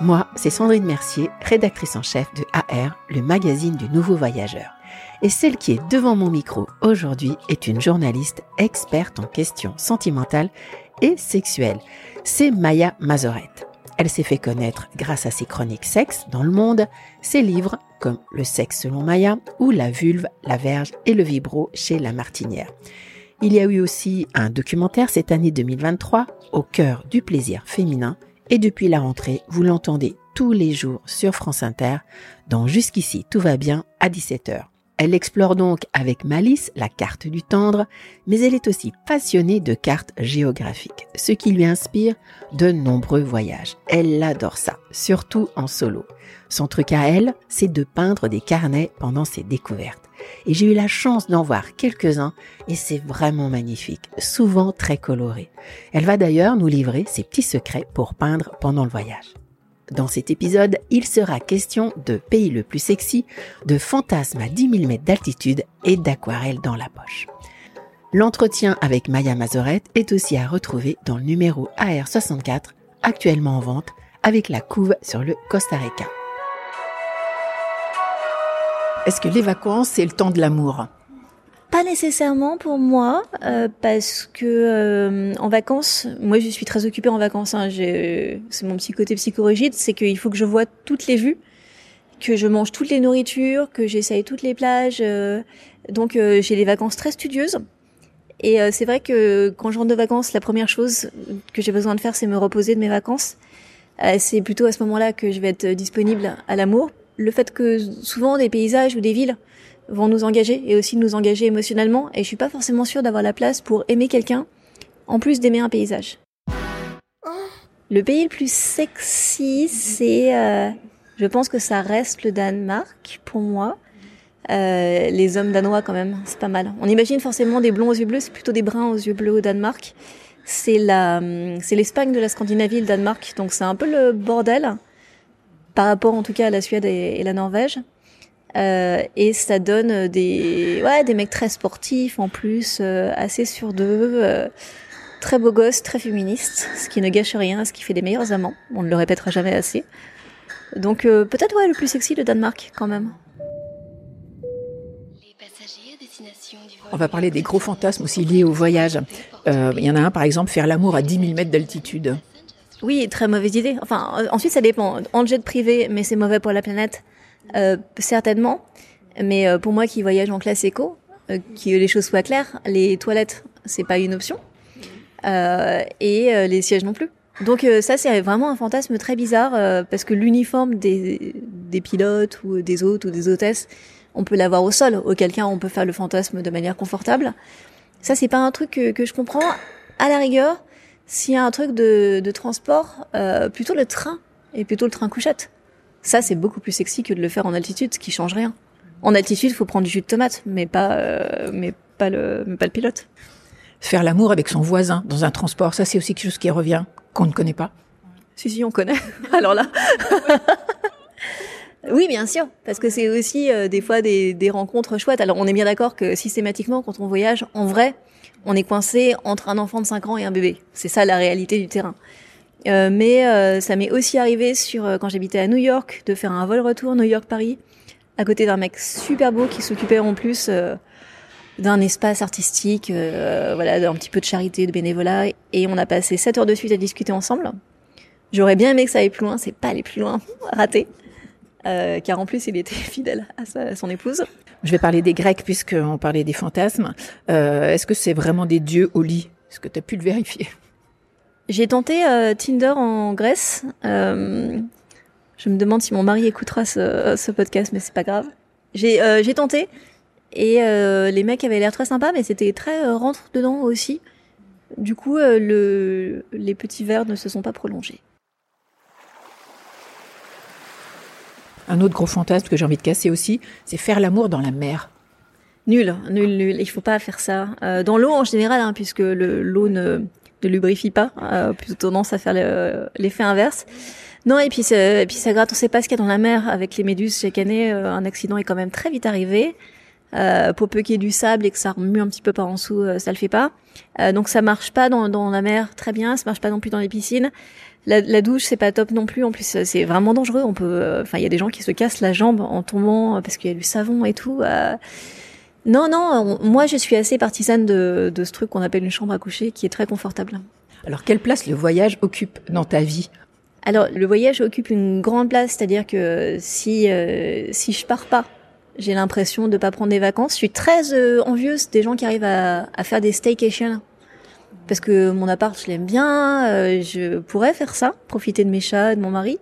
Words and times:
Moi, 0.00 0.28
c'est 0.36 0.50
Sandrine 0.50 0.84
Mercier, 0.84 1.28
rédactrice 1.40 1.96
en 1.96 2.02
chef 2.02 2.32
de 2.34 2.44
AR, 2.52 2.96
le 3.10 3.20
magazine 3.20 3.74
du 3.74 3.88
nouveau 3.88 4.14
voyageur. 4.14 4.70
Et 5.22 5.28
celle 5.28 5.56
qui 5.56 5.72
est 5.72 5.90
devant 5.90 6.14
mon 6.14 6.30
micro 6.30 6.68
aujourd'hui 6.82 7.32
est 7.48 7.66
une 7.66 7.80
journaliste 7.80 8.42
experte 8.58 9.18
en 9.18 9.24
questions 9.24 9.74
sentimentales 9.76 10.50
et 11.02 11.16
sexuelles. 11.16 11.80
C'est 12.22 12.52
Maya 12.52 12.94
Mazorette. 13.00 13.66
Elle 13.96 14.08
s'est 14.08 14.22
fait 14.22 14.38
connaître 14.38 14.88
grâce 14.96 15.26
à 15.26 15.32
ses 15.32 15.46
chroniques 15.46 15.84
sexe 15.84 16.26
dans 16.30 16.44
le 16.44 16.52
monde, 16.52 16.86
ses 17.20 17.42
livres 17.42 17.76
comme 18.00 18.18
Le 18.30 18.44
sexe 18.44 18.82
selon 18.82 19.02
Maya 19.02 19.38
ou 19.58 19.72
La 19.72 19.90
vulve, 19.90 20.28
la 20.44 20.56
verge 20.56 20.92
et 21.06 21.14
le 21.14 21.24
vibro 21.24 21.70
chez 21.74 21.98
La 21.98 22.12
Martinière. 22.12 22.70
Il 23.42 23.52
y 23.52 23.58
a 23.58 23.64
eu 23.64 23.80
aussi 23.80 24.28
un 24.34 24.50
documentaire 24.50 25.10
cette 25.10 25.32
année 25.32 25.50
2023 25.50 26.26
au 26.52 26.62
cœur 26.62 27.04
du 27.10 27.20
plaisir 27.20 27.62
féminin 27.66 28.16
et 28.50 28.58
depuis 28.58 28.88
la 28.88 29.00
rentrée, 29.00 29.42
vous 29.48 29.62
l'entendez 29.62 30.16
tous 30.34 30.52
les 30.52 30.72
jours 30.72 31.02
sur 31.04 31.34
France 31.34 31.62
Inter 31.62 31.98
dans 32.48 32.66
Jusqu'ici 32.66 33.24
tout 33.30 33.40
va 33.40 33.56
bien 33.56 33.84
à 34.00 34.08
17h. 34.08 34.64
Elle 34.98 35.14
explore 35.14 35.54
donc 35.54 35.82
avec 35.92 36.24
malice 36.24 36.72
la 36.74 36.88
carte 36.88 37.28
du 37.28 37.42
tendre, 37.42 37.86
mais 38.26 38.40
elle 38.40 38.54
est 38.54 38.66
aussi 38.66 38.92
passionnée 39.06 39.60
de 39.60 39.74
cartes 39.74 40.12
géographiques, 40.18 41.06
ce 41.14 41.30
qui 41.30 41.52
lui 41.52 41.64
inspire 41.64 42.16
de 42.52 42.72
nombreux 42.72 43.22
voyages. 43.22 43.76
Elle 43.86 44.20
adore 44.24 44.58
ça, 44.58 44.78
surtout 44.90 45.50
en 45.54 45.68
solo. 45.68 46.04
Son 46.48 46.66
truc 46.66 46.90
à 46.90 47.08
elle, 47.08 47.34
c'est 47.48 47.72
de 47.72 47.84
peindre 47.84 48.26
des 48.26 48.40
carnets 48.40 48.90
pendant 48.98 49.24
ses 49.24 49.44
découvertes. 49.44 50.07
Et 50.46 50.54
j'ai 50.54 50.66
eu 50.66 50.74
la 50.74 50.88
chance 50.88 51.28
d'en 51.28 51.42
voir 51.42 51.76
quelques-uns 51.76 52.32
et 52.68 52.74
c'est 52.74 53.02
vraiment 53.04 53.48
magnifique, 53.48 54.10
souvent 54.18 54.72
très 54.72 54.96
coloré. 54.96 55.50
Elle 55.92 56.04
va 56.04 56.16
d'ailleurs 56.16 56.56
nous 56.56 56.66
livrer 56.66 57.04
ses 57.06 57.24
petits 57.24 57.42
secrets 57.42 57.86
pour 57.94 58.14
peindre 58.14 58.52
pendant 58.60 58.84
le 58.84 58.90
voyage. 58.90 59.34
Dans 59.90 60.06
cet 60.06 60.30
épisode, 60.30 60.78
il 60.90 61.06
sera 61.06 61.40
question 61.40 61.92
de 62.04 62.16
pays 62.16 62.50
le 62.50 62.62
plus 62.62 62.78
sexy, 62.78 63.24
de 63.64 63.78
fantasmes 63.78 64.40
à 64.40 64.48
10 64.48 64.70
000 64.70 64.86
mètres 64.86 65.04
d'altitude 65.04 65.64
et 65.84 65.96
d'aquarelles 65.96 66.60
dans 66.62 66.76
la 66.76 66.88
poche. 66.88 67.26
L'entretien 68.12 68.76
avec 68.80 69.08
Maya 69.08 69.34
Mazorette 69.34 69.86
est 69.94 70.12
aussi 70.12 70.36
à 70.36 70.46
retrouver 70.46 70.96
dans 71.04 71.16
le 71.16 71.24
numéro 71.24 71.68
AR64, 71.78 72.70
actuellement 73.02 73.58
en 73.58 73.60
vente, 73.60 73.88
avec 74.22 74.48
la 74.48 74.60
couve 74.60 74.94
sur 75.02 75.22
le 75.22 75.34
Costa 75.48 75.76
Rica. 75.76 76.06
Est-ce 79.08 79.22
que 79.22 79.28
les 79.28 79.40
vacances, 79.40 79.88
c'est 79.88 80.04
le 80.04 80.10
temps 80.10 80.30
de 80.30 80.38
l'amour? 80.38 80.86
Pas 81.70 81.82
nécessairement 81.82 82.58
pour 82.58 82.76
moi, 82.76 83.22
euh, 83.42 83.66
parce 83.80 84.28
que 84.30 84.44
euh, 84.44 85.32
en 85.40 85.48
vacances, 85.48 86.06
moi 86.20 86.38
je 86.38 86.50
suis 86.50 86.66
très 86.66 86.84
occupée 86.84 87.08
en 87.08 87.16
vacances. 87.16 87.54
Hein, 87.54 87.70
c'est 87.70 88.66
mon 88.66 88.76
petit 88.76 88.92
côté 88.92 89.14
psychorigide, 89.14 89.72
c'est 89.72 89.94
qu'il 89.94 90.18
faut 90.18 90.28
que 90.28 90.36
je 90.36 90.44
vois 90.44 90.66
toutes 90.66 91.06
les 91.06 91.16
vues, 91.16 91.38
que 92.20 92.36
je 92.36 92.46
mange 92.46 92.70
toutes 92.70 92.90
les 92.90 93.00
nourritures, 93.00 93.70
que 93.70 93.86
j'essaye 93.86 94.24
toutes 94.24 94.42
les 94.42 94.52
plages. 94.52 94.98
Euh, 95.00 95.40
donc 95.88 96.12
j'ai 96.12 96.56
des 96.56 96.66
vacances 96.66 96.96
très 96.96 97.12
studieuses. 97.12 97.60
Et 98.40 98.58
c'est 98.72 98.84
vrai 98.84 99.00
que 99.00 99.48
quand 99.56 99.70
je 99.70 99.78
rentre 99.78 99.88
de 99.88 99.94
vacances, 99.94 100.34
la 100.34 100.40
première 100.40 100.68
chose 100.68 101.10
que 101.54 101.62
j'ai 101.62 101.72
besoin 101.72 101.94
de 101.94 102.00
faire, 102.00 102.14
c'est 102.14 102.26
me 102.26 102.36
reposer 102.36 102.74
de 102.74 102.80
mes 102.80 102.90
vacances. 102.90 103.38
c'est 104.18 104.42
plutôt 104.42 104.66
à 104.66 104.72
ce 104.72 104.82
moment-là 104.82 105.14
que 105.14 105.32
je 105.32 105.40
vais 105.40 105.48
être 105.48 105.66
disponible 105.68 106.36
à 106.46 106.56
l'amour 106.56 106.90
le 107.18 107.30
fait 107.30 107.52
que 107.52 107.78
souvent 107.78 108.38
des 108.38 108.48
paysages 108.48 108.96
ou 108.96 109.00
des 109.00 109.12
villes 109.12 109.36
vont 109.88 110.08
nous 110.08 110.24
engager 110.24 110.62
et 110.66 110.76
aussi 110.76 110.96
nous 110.96 111.14
engager 111.14 111.46
émotionnellement 111.46 112.10
et 112.14 112.22
je 112.22 112.28
suis 112.28 112.36
pas 112.36 112.48
forcément 112.48 112.84
sûre 112.84 113.02
d'avoir 113.02 113.22
la 113.22 113.32
place 113.32 113.60
pour 113.60 113.84
aimer 113.88 114.08
quelqu'un 114.08 114.46
en 115.06 115.18
plus 115.18 115.40
d'aimer 115.40 115.60
un 115.60 115.68
paysage. 115.68 116.18
Le 117.90 118.02
pays 118.02 118.24
le 118.24 118.28
plus 118.28 118.52
sexy, 118.52 119.66
c'est, 119.68 120.36
euh, 120.36 120.70
je 121.16 121.26
pense 121.26 121.48
que 121.48 121.58
ça 121.58 121.80
reste 121.80 122.22
le 122.22 122.32
Danemark 122.32 123.20
pour 123.24 123.40
moi. 123.40 123.78
Euh, 124.50 125.10
les 125.10 125.36
hommes 125.38 125.52
danois 125.52 125.82
quand 125.82 125.94
même, 125.94 126.18
c'est 126.26 126.38
pas 126.38 126.48
mal. 126.48 126.72
On 126.82 126.86
imagine 126.86 127.18
forcément 127.18 127.60
des 127.60 127.72
blonds 127.72 127.88
aux 127.88 127.94
yeux 127.94 128.04
bleus, 128.04 128.20
c'est 128.20 128.32
plutôt 128.32 128.52
des 128.52 128.62
bruns 128.62 128.90
aux 128.90 128.96
yeux 128.96 129.14
bleus 129.14 129.32
au 129.32 129.40
Danemark. 129.40 129.94
C'est 130.44 130.78
la, 130.78 131.20
c'est 131.60 131.76
l'Espagne 131.76 132.12
de 132.12 132.20
la 132.20 132.28
Scandinavie, 132.28 132.80
le 132.80 132.86
Danemark, 132.86 133.34
donc 133.36 133.52
c'est 133.52 133.64
un 133.64 133.74
peu 133.74 133.90
le 133.90 134.12
bordel 134.12 134.76
par 135.78 135.86
rapport 135.86 136.14
en 136.14 136.24
tout 136.24 136.32
cas 136.32 136.48
à 136.48 136.50
la 136.50 136.60
Suède 136.60 136.84
et, 136.84 137.22
la 137.22 137.32
Norvège. 137.32 137.78
Euh, 138.56 139.00
et 139.14 139.32
ça 139.32 139.60
donne 139.60 140.08
des 140.08 140.82
ouais 140.82 141.04
des 141.04 141.14
mecs 141.14 141.30
très 141.30 141.48
sportifs 141.48 142.18
en 142.18 142.28
plus, 142.28 142.78
euh, 142.80 143.12
assez 143.14 143.44
sur 143.44 143.72
d'eux, 143.72 144.18
euh, 144.20 144.48
très 145.20 145.38
beaux 145.38 145.52
gosses, 145.52 145.84
très 145.84 146.00
féministes, 146.00 146.68
ce 146.76 146.88
qui 146.88 147.00
ne 147.00 147.08
gâche 147.08 147.36
rien, 147.36 147.64
ce 147.64 147.72
qui 147.72 147.84
fait 147.84 147.94
des 147.94 148.02
meilleurs 148.02 148.32
amants. 148.32 148.54
On 148.74 148.82
ne 148.82 148.88
le 148.88 148.96
répétera 148.96 149.30
jamais 149.30 149.54
assez. 149.54 149.84
Donc 150.74 151.02
peut-être 151.02 151.54
ouais 151.54 151.68
le 151.68 151.74
plus 151.74 151.86
sexy 151.86 152.16
le 152.16 152.24
Danemark 152.24 152.72
quand 152.76 152.88
même. 152.88 153.12
On 156.90 156.96
va 156.96 157.06
parler 157.06 157.30
des 157.30 157.42
gros 157.42 157.60
fantasmes 157.60 158.02
aussi 158.02 158.24
liés 158.24 158.42
au 158.42 158.52
voyage. 158.52 158.98
Il 159.46 159.78
y 159.78 159.90
en 159.92 159.94
a 159.94 160.00
un 160.00 160.10
par 160.10 160.24
exemple, 160.24 160.50
faire 160.50 160.66
l'amour 160.66 160.96
à 160.96 161.02
10 161.02 161.20
000 161.20 161.34
mètres 161.34 161.52
d'altitude. 161.52 162.16
Oui, 162.82 163.08
très 163.08 163.28
mauvaise 163.28 163.54
idée. 163.56 163.76
Enfin, 163.82 164.14
euh, 164.18 164.26
ensuite, 164.30 164.52
ça 164.52 164.60
dépend. 164.60 164.98
En 165.12 165.26
jet 165.26 165.42
privé, 165.42 165.88
mais 165.90 166.04
c'est 166.04 166.16
mauvais 166.16 166.40
pour 166.40 166.52
la 166.52 166.62
planète, 166.62 167.02
euh, 167.56 167.76
certainement. 167.98 168.64
Mais 169.20 169.48
euh, 169.48 169.58
pour 169.58 169.72
moi 169.72 169.86
qui 169.86 170.02
voyage 170.02 170.30
en 170.30 170.38
classe 170.38 170.64
éco, 170.64 170.96
euh, 171.30 171.38
que 171.38 171.70
les 171.70 171.88
choses 171.88 172.04
soient 172.04 172.22
claires, 172.22 172.60
les 172.66 172.96
toilettes, 172.96 173.44
c'est 173.64 173.84
pas 173.84 173.98
une 173.98 174.14
option. 174.14 174.38
et 175.24 176.46
les 176.48 176.62
sièges 176.62 176.84
non 176.84 176.92
plus. 176.92 177.10
Donc 177.44 177.64
ça, 177.80 177.96
c'est 177.96 178.20
vraiment 178.20 178.50
un 178.50 178.56
fantasme 178.56 178.98
très 178.98 179.14
bizarre, 179.14 179.84
parce 179.86 180.04
que 180.04 180.14
l'uniforme 180.14 180.76
des, 180.76 181.34
des 181.36 181.80
pilotes 181.80 182.40
ou 182.44 182.62
des 182.62 182.82
hôtes 182.82 183.04
ou 183.04 183.10
des 183.10 183.28
hôtesses, 183.28 183.68
on 184.14 184.24
peut 184.24 184.36
l'avoir 184.36 184.62
au 184.62 184.70
sol, 184.70 185.00
auquel 185.04 185.32
cas 185.32 185.44
on 185.44 185.58
peut 185.58 185.68
faire 185.68 185.84
le 185.84 185.92
fantasme 185.92 186.42
de 186.42 186.50
manière 186.50 186.76
confortable. 186.76 187.34
Ça, 188.00 188.14
c'est 188.14 188.28
pas 188.28 188.38
un 188.38 188.50
truc 188.50 188.70
que, 188.70 188.92
que 188.92 189.04
je 189.04 189.12
comprends. 189.12 189.42
À 189.98 190.08
la 190.08 190.18
rigueur, 190.18 190.62
s'il 191.08 191.34
y 191.34 191.36
a 191.36 191.44
un 191.44 191.50
truc 191.50 191.74
de, 191.74 192.20
de 192.22 192.30
transport, 192.30 193.06
euh, 193.14 193.48
plutôt 193.48 193.74
le 193.74 193.86
train 193.86 194.20
et 194.54 194.64
plutôt 194.64 194.84
le 194.84 194.90
train 194.90 195.08
couchette. 195.08 195.50
Ça, 196.02 196.22
c'est 196.22 196.36
beaucoup 196.36 196.60
plus 196.60 196.70
sexy 196.70 197.02
que 197.02 197.14
de 197.14 197.20
le 197.20 197.28
faire 197.28 197.46
en 197.46 197.54
altitude, 197.54 197.94
ce 197.94 197.98
qui 197.98 198.12
change 198.12 198.34
rien. 198.34 198.54
En 199.02 199.14
altitude, 199.14 199.50
il 199.50 199.54
faut 199.54 199.64
prendre 199.64 199.84
du 199.84 199.90
jus 199.90 200.02
de 200.02 200.06
tomate, 200.06 200.42
mais 200.44 200.66
pas, 200.66 200.92
euh, 200.92 201.50
mais 201.52 201.72
pas 201.96 202.10
le, 202.10 202.44
mais 202.46 202.56
pas 202.56 202.66
le 202.66 202.70
pilote. 202.70 203.08
Faire 203.80 204.02
l'amour 204.02 204.32
avec 204.32 204.48
son 204.48 204.60
voisin 204.60 205.02
dans 205.06 205.24
un 205.24 205.30
transport, 205.30 205.72
ça, 205.72 205.84
c'est 205.84 205.96
aussi 205.96 206.14
quelque 206.14 206.26
chose 206.26 206.38
qui 206.38 206.50
revient, 206.50 206.84
qu'on 207.14 207.26
ne 207.26 207.32
connaît 207.32 207.54
pas. 207.54 207.72
Si, 208.36 208.50
si, 208.50 208.62
on 208.62 208.70
connaît. 208.70 208.98
Alors 209.32 209.54
là. 209.54 209.66
oui, 211.90 212.06
bien 212.06 212.26
sûr, 212.26 212.48
parce 212.66 212.78
que 212.78 212.90
c'est 212.90 213.08
aussi 213.08 213.50
euh, 213.50 213.68
des 213.68 213.80
fois 213.80 214.02
des, 214.02 214.34
des 214.34 214.50
rencontres 214.50 214.98
chouettes. 214.98 215.22
Alors, 215.22 215.38
on 215.38 215.46
est 215.46 215.54
bien 215.54 215.64
d'accord 215.64 215.96
que 215.96 216.14
systématiquement, 216.14 216.82
quand 216.82 217.00
on 217.00 217.06
voyage, 217.06 217.46
en 217.54 217.64
vrai, 217.64 217.94
on 218.44 218.54
est 218.54 218.62
coincé 218.62 219.14
entre 219.24 219.48
un 219.48 219.58
enfant 219.58 219.80
de 219.80 219.86
5 219.86 220.06
ans 220.06 220.16
et 220.16 220.24
un 220.24 220.30
bébé. 220.30 220.58
C'est 220.72 220.88
ça 220.88 221.04
la 221.04 221.16
réalité 221.16 221.58
du 221.58 221.68
terrain. 221.68 221.94
Euh, 222.66 222.90
mais 222.92 223.26
euh, 223.26 223.60
ça 223.60 223.76
m'est 223.76 223.90
aussi 223.90 224.18
arrivé 224.18 224.54
sur 224.54 224.84
euh, 224.84 224.98
quand 224.98 225.08
j'habitais 225.08 225.38
à 225.38 225.46
New 225.46 225.56
York 225.56 226.02
de 226.06 226.14
faire 226.14 226.32
un 226.32 226.44
vol 226.44 226.60
retour 226.60 226.96
New 226.96 227.04
York 227.04 227.24
Paris 227.24 227.58
à 228.16 228.24
côté 228.24 228.46
d'un 228.46 228.56
mec 228.56 228.76
super 228.78 229.30
beau 229.30 229.46
qui 229.46 229.62
s'occupait 229.62 230.00
en 230.00 230.12
plus 230.12 230.50
d'un 231.60 231.80
espace 231.80 232.20
artistique, 232.20 232.90
voilà, 232.90 233.78
d'un 233.78 233.94
petit 233.94 234.10
peu 234.10 234.18
de 234.18 234.24
charité, 234.24 234.66
de 234.66 234.72
bénévolat 234.72 235.26
et 235.52 235.66
on 235.68 235.78
a 235.78 235.86
passé 235.86 236.16
7 236.16 236.38
heures 236.38 236.46
de 236.46 236.56
suite 236.56 236.72
à 236.72 236.76
discuter 236.76 237.12
ensemble. 237.12 237.52
J'aurais 238.32 238.56
bien 238.56 238.72
aimé 238.72 238.86
que 238.86 238.90
ça 238.90 238.98
aille 238.98 239.10
plus 239.10 239.24
loin, 239.24 239.38
c'est 239.38 239.54
pas 239.54 239.68
aller 239.68 239.84
plus 239.84 240.00
loin, 240.00 240.20
raté. 240.52 240.88
Car 241.64 242.18
en 242.18 242.26
plus 242.26 242.46
il 242.46 242.56
était 242.56 242.74
fidèle 242.74 243.26
à 243.36 243.74
son 243.76 243.90
épouse. 243.90 244.24
Je 244.64 244.70
vais 244.72 244.78
parler 244.78 245.02
des 245.02 245.14
Grecs 245.14 245.42
puisqu'on 245.44 245.98
parlait 245.98 246.24
des 246.24 246.32
fantasmes. 246.32 246.94
Euh, 247.30 247.70
Est-ce 247.70 247.86
que 247.86 247.94
c'est 247.94 248.14
vraiment 248.14 248.46
des 248.46 248.60
dieux 248.60 248.90
au 248.94 249.02
lit? 249.02 249.30
Est-ce 249.50 249.60
que 249.60 249.68
tu 249.68 249.78
as 249.78 249.82
pu 249.82 249.96
le 249.96 250.02
vérifier? 250.02 250.48
J'ai 251.48 251.66
tenté 251.66 252.04
euh, 252.04 252.34
Tinder 252.34 252.74
en 252.76 253.14
Grèce. 253.14 253.64
Euh, 253.84 254.58
je 255.36 255.48
me 255.48 255.56
demande 255.56 255.80
si 255.80 255.94
mon 255.94 256.02
mari 256.02 256.26
écoutera 256.26 256.64
ce, 256.64 257.30
podcast, 257.30 257.72
mais 257.72 257.80
c'est 257.80 257.94
pas 257.94 258.02
grave. 258.02 258.26
J'ai 258.74 259.00
euh, 259.00 259.22
tenté 259.32 259.68
et 260.32 260.62
euh, 260.62 261.10
les 261.10 261.24
mecs 261.24 261.42
avaient 261.44 261.58
l'air 261.58 261.72
très 261.72 261.86
sympas, 261.86 262.12
mais 262.12 262.22
c'était 262.22 262.52
très 262.52 262.84
euh, 262.84 262.96
rentre 262.96 263.30
dedans 263.32 263.60
aussi. 263.62 264.00
Du 264.76 264.94
coup, 264.94 265.16
euh, 265.16 265.38
le, 265.38 266.24
les 266.32 266.54
petits 266.54 266.84
verres 266.84 267.06
ne 267.06 267.14
se 267.14 267.28
sont 267.28 267.40
pas 267.40 267.52
prolongés. 267.52 268.00
Un 271.68 271.80
autre 271.80 271.94
gros 271.94 272.06
fantasme 272.06 272.48
que 272.48 272.56
j'ai 272.56 272.64
envie 272.64 272.76
de 272.76 272.82
casser 272.82 273.10
aussi, 273.10 273.40
c'est 273.64 273.76
faire 273.76 274.00
l'amour 274.00 274.28
dans 274.28 274.40
la 274.40 274.50
mer. 274.50 274.90
Nul, 275.66 275.94
nul, 276.10 276.36
nul. 276.38 276.56
Il 276.60 276.66
faut 276.66 276.80
pas 276.80 276.98
faire 276.98 277.20
ça. 277.20 277.48
Euh, 277.62 277.82
dans 277.82 277.98
l'eau 277.98 278.12
en 278.12 278.24
général, 278.24 278.60
hein, 278.60 278.72
puisque 278.72 279.00
le- 279.00 279.42
l'eau 279.42 279.68
ne, 279.68 279.98
ne 280.42 280.48
lubrifie 280.48 280.90
pas, 280.90 281.10
euh, 281.22 281.52
plutôt 281.52 281.74
tendance 281.74 282.12
à 282.14 282.18
faire 282.18 282.32
le- 282.34 282.88
l'effet 282.96 283.22
inverse. 283.22 283.66
Non, 284.24 284.38
et 284.38 284.48
puis, 284.48 284.62
et 284.72 285.04
puis 285.06 285.16
ça 285.16 285.32
gratte, 285.32 285.52
on 285.52 285.54
sait 285.54 285.68
pas 285.68 285.82
ce 285.82 285.88
qu'il 285.88 285.98
y 285.98 286.00
a 286.00 286.02
dans 286.02 286.08
la 286.08 286.18
mer. 286.18 286.48
Avec 286.48 286.76
les 286.76 286.84
méduses 286.84 287.18
chaque 287.20 287.38
année, 287.38 287.70
euh, 287.72 287.90
un 287.92 288.04
accident 288.06 288.36
est 288.38 288.44
quand 288.44 288.54
même 288.54 288.70
très 288.70 288.90
vite 288.90 289.04
arrivé. 289.06 289.54
Euh, 290.14 290.54
pour 290.54 290.70
peu 290.70 290.80
qu'il 290.80 290.94
y 290.94 290.96
ait 290.96 290.98
du 290.98 291.10
sable 291.10 291.44
et 291.44 291.50
que 291.50 291.58
ça 291.58 291.72
remue 291.72 292.00
un 292.00 292.08
petit 292.08 292.22
peu 292.22 292.32
par 292.32 292.46
en 292.46 292.54
dessous, 292.54 292.80
euh, 292.80 292.98
ça 292.98 293.10
le 293.12 293.18
fait 293.18 293.28
pas. 293.28 293.50
Euh, 294.00 294.10
donc 294.12 294.28
ça 294.30 294.40
marche 294.40 294.70
pas 294.70 294.88
dans, 294.88 295.10
dans 295.10 295.28
la 295.28 295.42
mer 295.42 295.74
très 295.76 295.92
bien, 295.92 296.16
ça 296.16 296.22
marche 296.24 296.40
pas 296.40 296.48
non 296.48 296.60
plus 296.60 296.70
dans 296.70 296.78
les 296.78 296.88
piscines. 296.88 297.30
La, 297.88 298.00
la 298.02 298.20
douche, 298.22 298.44
c'est 298.44 298.56
pas 298.58 298.70
top 298.70 298.90
non 298.90 299.06
plus. 299.06 299.24
En 299.24 299.32
plus, 299.32 299.56
c'est 299.64 299.84
vraiment 299.84 300.12
dangereux. 300.12 300.42
On 300.44 300.52
peut, 300.52 300.64
euh, 300.64 301.02
enfin, 301.02 301.16
il 301.18 301.22
y 301.22 301.26
a 301.26 301.30
des 301.30 301.38
gens 301.38 301.48
qui 301.48 301.62
se 301.62 301.70
cassent 301.72 302.00
la 302.02 302.12
jambe 302.12 302.40
en 302.42 302.62
tombant 302.62 303.16
euh, 303.16 303.20
parce 303.22 303.36
qu'il 303.38 303.50
y 303.50 303.54
a 303.54 303.56
du 303.56 303.62
savon 303.62 304.04
et 304.04 304.12
tout. 304.12 304.40
Euh, 304.42 304.74
non, 305.64 305.88
non, 305.90 306.38
on- 306.40 306.46
moi 306.46 306.66
je 306.66 306.76
suis 306.76 306.96
assez 306.96 307.18
partisane 307.18 307.64
de, 307.66 308.12
de 308.14 308.24
ce 308.24 308.32
truc 308.32 308.50
qu'on 308.50 308.62
appelle 308.62 308.84
une 308.84 308.90
chambre 308.90 309.12
à 309.14 309.18
coucher 309.18 309.50
qui 309.52 309.66
est 309.66 309.70
très 309.70 309.86
confortable. 309.86 310.40
Alors 310.86 311.02
quelle 311.02 311.18
place 311.18 311.46
le 311.46 311.54
voyage 311.54 311.98
occupe 312.02 312.38
dans 312.50 312.64
ta 312.64 312.80
vie? 312.80 313.10
Alors 313.64 313.88
le 313.94 314.06
voyage 314.06 314.40
occupe 314.40 314.70
une 314.70 315.00
grande 315.00 315.28
place, 315.30 315.52
c'est-à-dire 315.52 315.86
que 315.86 316.36
si 316.40 316.90
euh, 316.90 317.48
si 317.52 317.72
je 317.72 317.84
pars 317.86 318.06
pas, 318.06 318.24
j'ai 318.78 318.94
l'impression 318.94 319.48
de 319.48 319.56
pas 319.56 319.70
prendre 319.70 319.90
des 319.90 319.98
vacances. 319.98 320.32
Je 320.32 320.36
suis 320.36 320.50
très 320.50 320.92
euh, 320.94 321.22
envieuse 321.24 321.68
des 321.70 321.82
gens 321.82 321.96
qui 321.96 322.04
arrivent 322.06 322.24
à, 322.24 322.68
à 322.74 322.84
faire 322.84 323.00
des 323.00 323.12
staycations 323.12 323.80
parce 324.66 324.80
que 324.80 325.10
mon 325.10 325.28
appart 325.28 325.58
je 325.58 325.66
l'aime 325.66 325.86
bien, 325.86 326.46
euh, 326.48 326.82
je 326.82 327.18
pourrais 327.18 327.54
faire 327.54 327.74
ça, 327.74 327.94
profiter 328.08 328.44
de 328.44 328.50
mes 328.50 328.60
chats, 328.60 328.94
de 328.94 329.00
mon 329.00 329.10
mari 329.10 329.38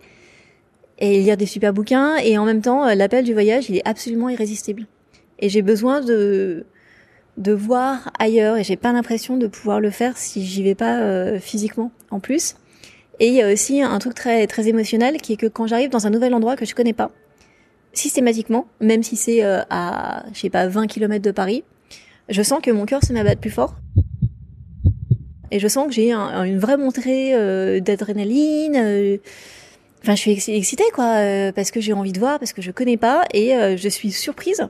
et 0.98 1.20
lire 1.20 1.36
des 1.36 1.46
super 1.46 1.72
bouquins 1.72 2.16
et 2.16 2.38
en 2.38 2.44
même 2.44 2.62
temps 2.62 2.86
euh, 2.86 2.94
l'appel 2.94 3.24
du 3.24 3.34
voyage 3.34 3.68
il 3.68 3.76
est 3.76 3.86
absolument 3.86 4.28
irrésistible 4.30 4.86
et 5.38 5.48
j'ai 5.48 5.62
besoin 5.62 6.00
de 6.00 6.64
de 7.36 7.52
voir 7.52 8.10
ailleurs 8.18 8.56
et 8.56 8.64
j'ai 8.64 8.76
pas 8.76 8.92
l'impression 8.92 9.36
de 9.36 9.46
pouvoir 9.46 9.80
le 9.80 9.90
faire 9.90 10.16
si 10.16 10.44
j'y 10.44 10.62
vais 10.62 10.74
pas 10.74 11.00
euh, 11.00 11.38
physiquement 11.38 11.90
en 12.10 12.20
plus. 12.20 12.54
Et 13.18 13.28
il 13.28 13.34
y 13.34 13.42
a 13.42 13.52
aussi 13.52 13.82
un 13.82 13.98
truc 13.98 14.14
très 14.14 14.46
très 14.46 14.68
émotionnel 14.68 15.18
qui 15.18 15.34
est 15.34 15.36
que 15.36 15.46
quand 15.46 15.66
j'arrive 15.66 15.90
dans 15.90 16.06
un 16.06 16.10
nouvel 16.10 16.34
endroit 16.34 16.56
que 16.56 16.64
je 16.64 16.74
connais 16.74 16.92
pas, 16.92 17.10
systématiquement, 17.92 18.66
même 18.80 19.02
si 19.02 19.16
c'est 19.16 19.44
euh, 19.44 19.62
à 19.70 20.24
je 20.32 20.40
sais 20.40 20.50
pas 20.50 20.66
20 20.66 20.86
km 20.86 21.22
de 21.22 21.30
Paris, 21.30 21.64
je 22.28 22.42
sens 22.42 22.60
que 22.62 22.70
mon 22.70 22.86
cœur 22.86 23.02
se 23.02 23.12
battre 23.12 23.40
plus 23.40 23.50
fort. 23.50 23.76
Et 25.50 25.58
je 25.58 25.68
sens 25.68 25.86
que 25.86 25.92
j'ai 25.92 26.12
un- 26.12 26.42
une 26.44 26.58
vraie 26.58 26.76
montée 26.76 27.34
euh, 27.34 27.80
d'adrénaline. 27.80 28.76
euh, 28.76 29.16
Enfin, 30.02 30.14
je 30.14 30.20
suis 30.20 30.30
ex- 30.32 30.48
excitée 30.48 30.84
quoi, 30.94 31.16
euh, 31.16 31.50
parce 31.52 31.70
que 31.72 31.80
j'ai 31.80 31.92
envie 31.92 32.12
de 32.12 32.20
voir, 32.20 32.38
parce 32.38 32.52
que 32.52 32.62
je 32.62 32.70
connais 32.70 32.96
pas, 32.96 33.24
et 33.34 33.54
je 33.76 33.88
suis 33.88 34.12
surprise 34.12 34.62